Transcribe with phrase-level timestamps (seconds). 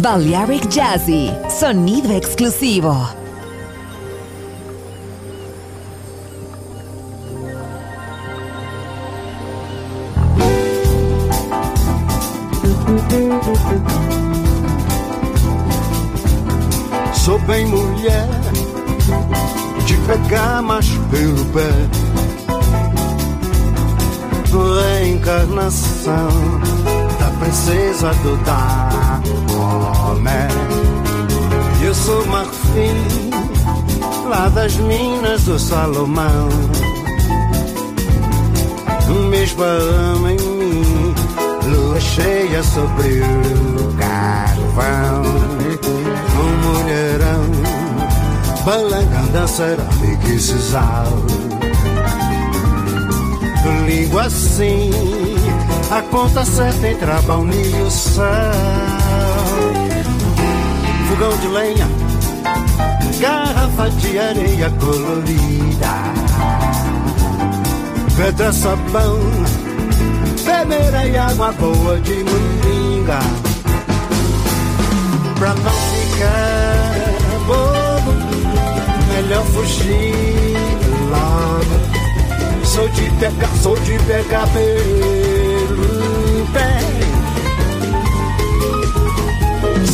[0.00, 2.92] Balearic Jazzy, sonido exclusivo.
[17.14, 18.28] Sou bem mulher
[19.86, 21.70] de pegar macho pelo pé.
[24.98, 26.28] Reencarnação
[27.44, 30.32] princesa do Dahomey.
[31.84, 32.96] Eu sou marfim
[34.28, 36.48] lá das minas do Salomão.
[39.28, 41.14] Mês barama em mim,
[41.68, 45.22] lua cheia sobre o carvão.
[46.40, 47.44] Um mulherão,
[48.64, 51.06] balangando cerâmica e sisal.
[53.86, 54.90] Língua assim,
[55.90, 58.26] a conta certa entre a baunilha e o sal.
[61.08, 61.88] Fogão de lenha,
[63.20, 65.94] garrafa de areia colorida.
[68.16, 69.18] Pedra, sabão,
[70.44, 73.18] peneira e água boa de moringa.
[75.38, 76.84] Pra não ficar
[77.46, 78.12] bobo,
[79.12, 80.56] melhor fugir
[81.10, 82.64] logo.
[82.64, 85.33] Sou de pegar, sou de pegar pelo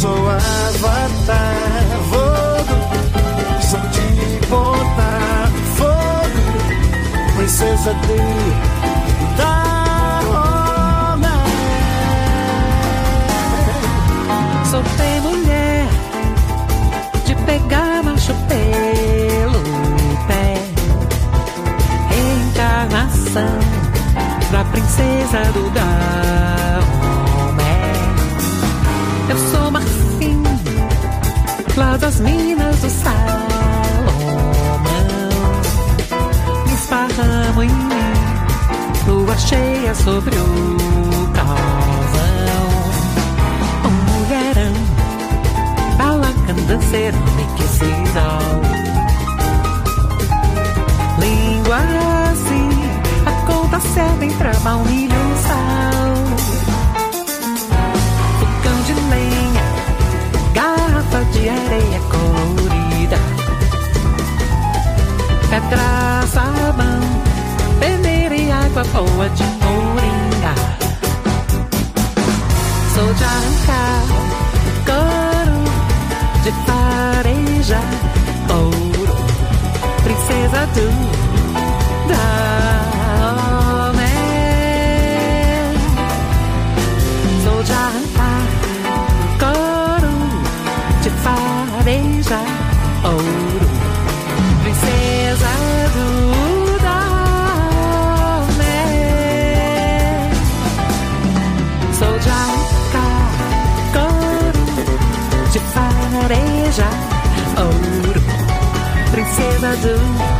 [0.00, 2.64] Sou avatar, vou,
[3.60, 4.08] sou de
[4.46, 8.16] botar fogo, princesa do
[9.36, 11.28] Dahomey.
[14.70, 15.86] Sou bem mulher
[17.26, 19.60] de pegar macho pelo
[20.26, 20.54] pé.
[22.08, 23.58] Reencarnação
[24.50, 26.69] da princesa do Dahomey.
[32.00, 33.20] Lá das minas do Salomão.
[36.74, 38.00] Esparramo em mim
[39.06, 41.60] lua cheia sobre o calvão.
[43.84, 44.74] Um mulherão
[45.96, 48.60] balacando cerâmica e sisal.
[51.18, 51.76] Língua
[52.30, 52.70] assim,
[53.26, 56.19] a conta certa entre a baunilha e o sal.
[61.40, 63.16] De areia colorida.
[65.48, 67.00] Pedra, sabão,
[67.80, 70.54] peneira e água boa de moringa.
[72.94, 74.02] Sou de arrancar
[74.88, 75.62] couro,
[76.44, 77.80] de fareja,
[78.50, 79.16] ouro,
[80.04, 80.86] princesa do
[82.08, 82.69] Dahomey.
[109.70, 110.39] I do?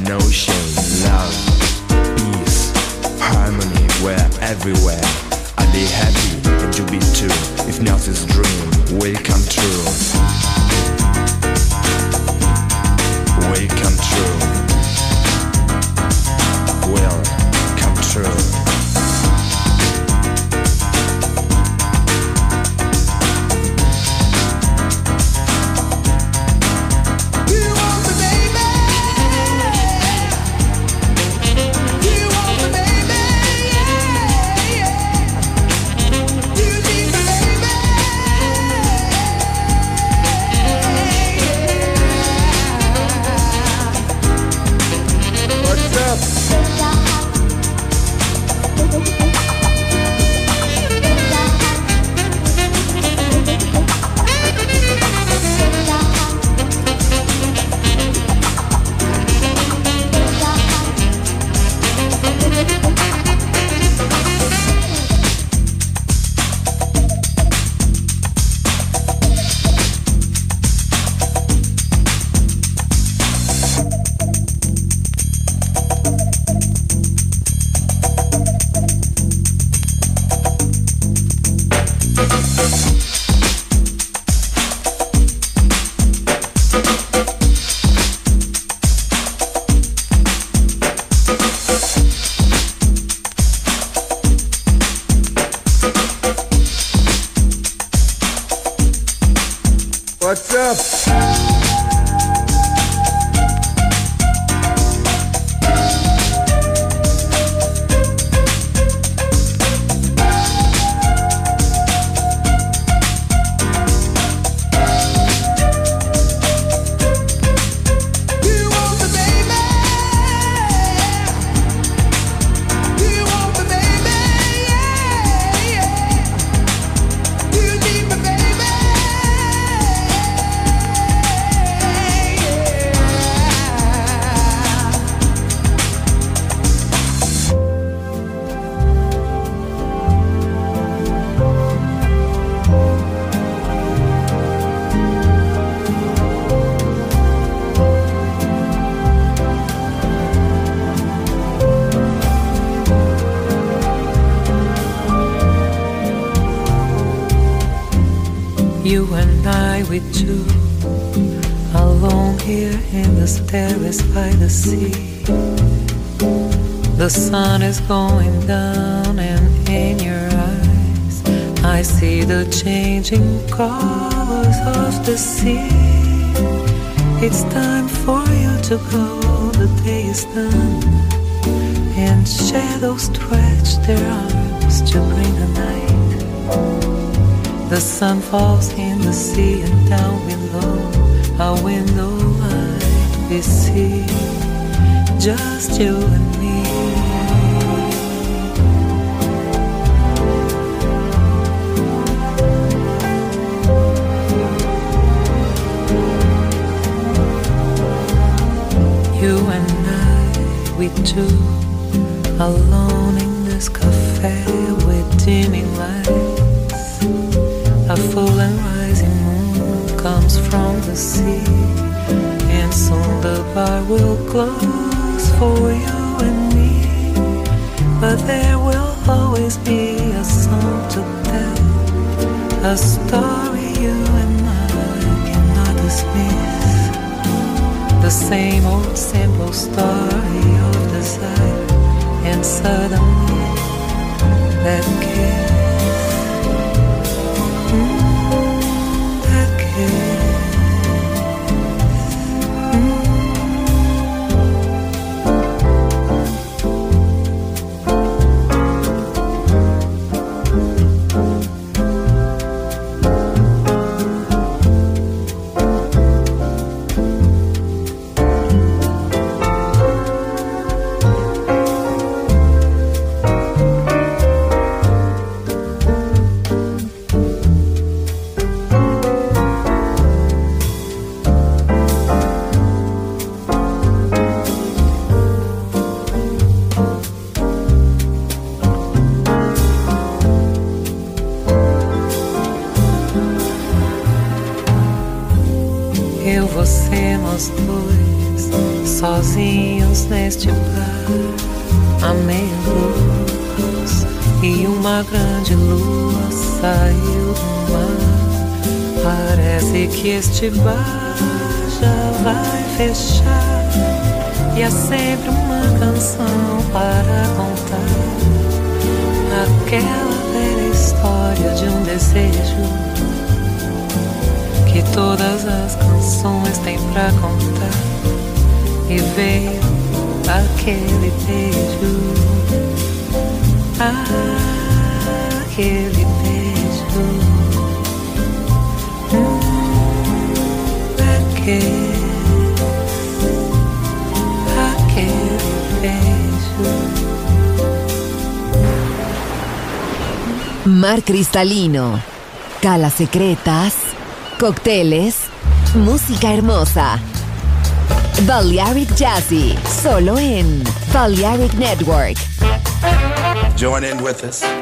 [0.00, 0.54] No shame,
[1.04, 1.36] Love,
[2.16, 2.72] peace,
[3.20, 5.04] harmony where everywhere
[5.58, 6.40] Are they happy?
[6.42, 7.28] Can you be too?
[7.68, 9.84] If nothing's dream will come true
[13.52, 14.38] Will come true
[16.90, 17.22] Will
[17.76, 18.61] come true
[164.64, 164.76] by
[166.96, 171.22] the sun is going down, and in your eyes,
[171.64, 175.68] I see the changing colors of the sea.
[177.24, 180.84] It's time for you to go, the day is done,
[181.96, 186.10] and shadows stretch their arms to bring the night.
[187.68, 190.92] The sun falls in the sea and down below
[191.40, 192.82] our window line
[193.32, 194.04] we see
[195.22, 196.62] just you and me.
[209.22, 211.20] You and I, we two,
[212.40, 214.44] alone in this cafe
[214.86, 217.00] with dimming lights.
[217.88, 221.44] A full and rising moon comes from the sea,
[222.58, 224.91] and soon the bar will close
[225.42, 226.72] for you and me.
[228.02, 229.82] But there will always be
[230.22, 231.58] a song to tell,
[232.72, 234.68] a story you and I
[235.28, 236.70] cannot dismiss.
[238.04, 241.66] The same old simple story of desire,
[242.30, 243.46] and suddenly
[244.64, 246.08] that kiss.
[247.72, 250.11] Mm, that kiss.
[326.92, 327.70] Pra contar.
[328.88, 329.60] E veio
[330.28, 331.92] aquele beijo,
[335.40, 337.04] aquele beijo,
[339.12, 339.40] hum,
[341.32, 341.92] aquele,
[344.70, 346.64] aquele beijo.
[350.66, 352.02] Mar cristalino,
[352.60, 353.74] calas secretas,
[354.38, 355.31] cócteles,
[355.74, 356.98] música hermosa.
[358.26, 362.16] Balearic Jazzy, solo en Balearic Network.
[363.56, 364.61] Join in with us.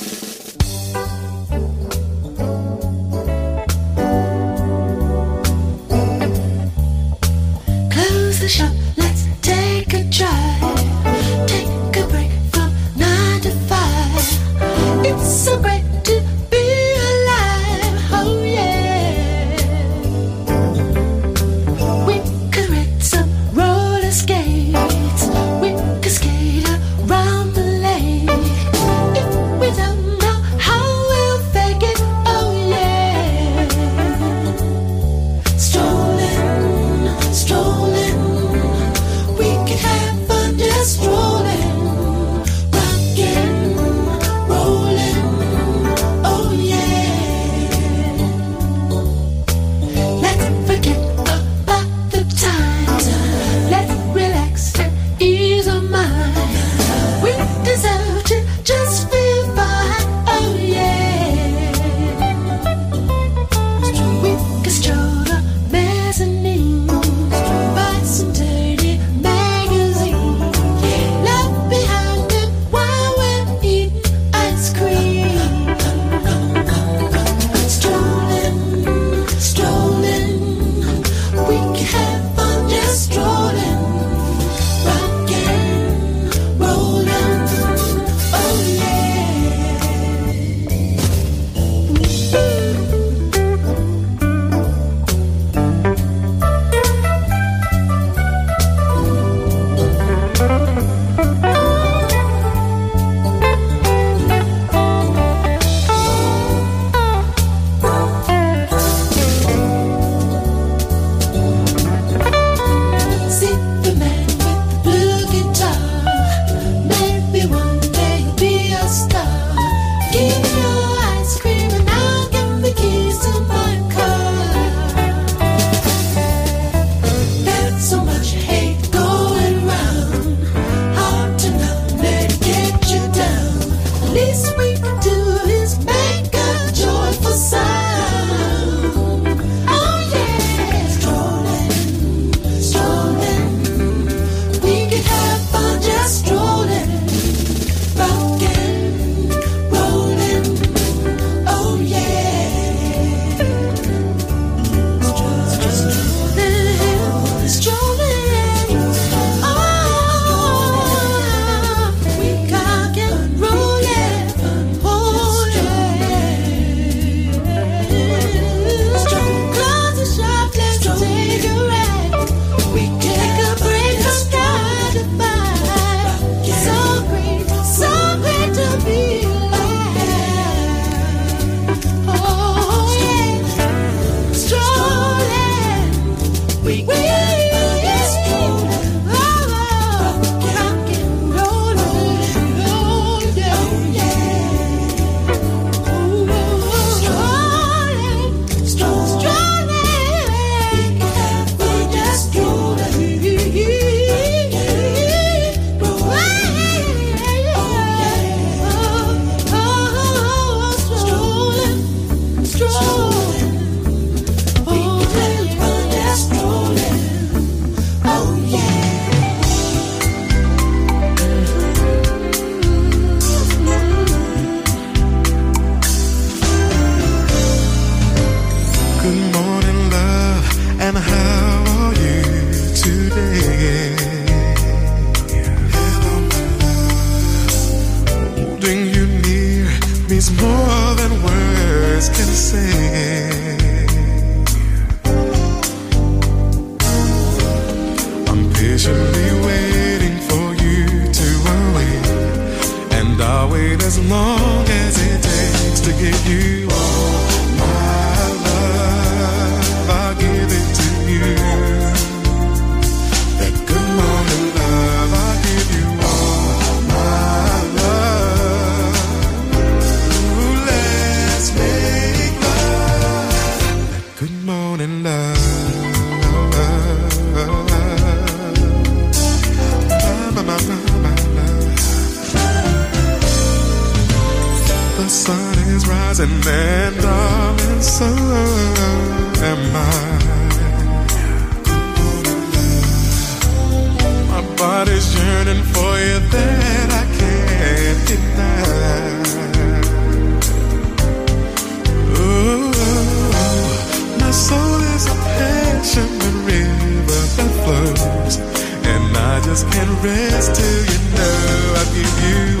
[309.51, 312.60] Jesus can rest till you know I've given you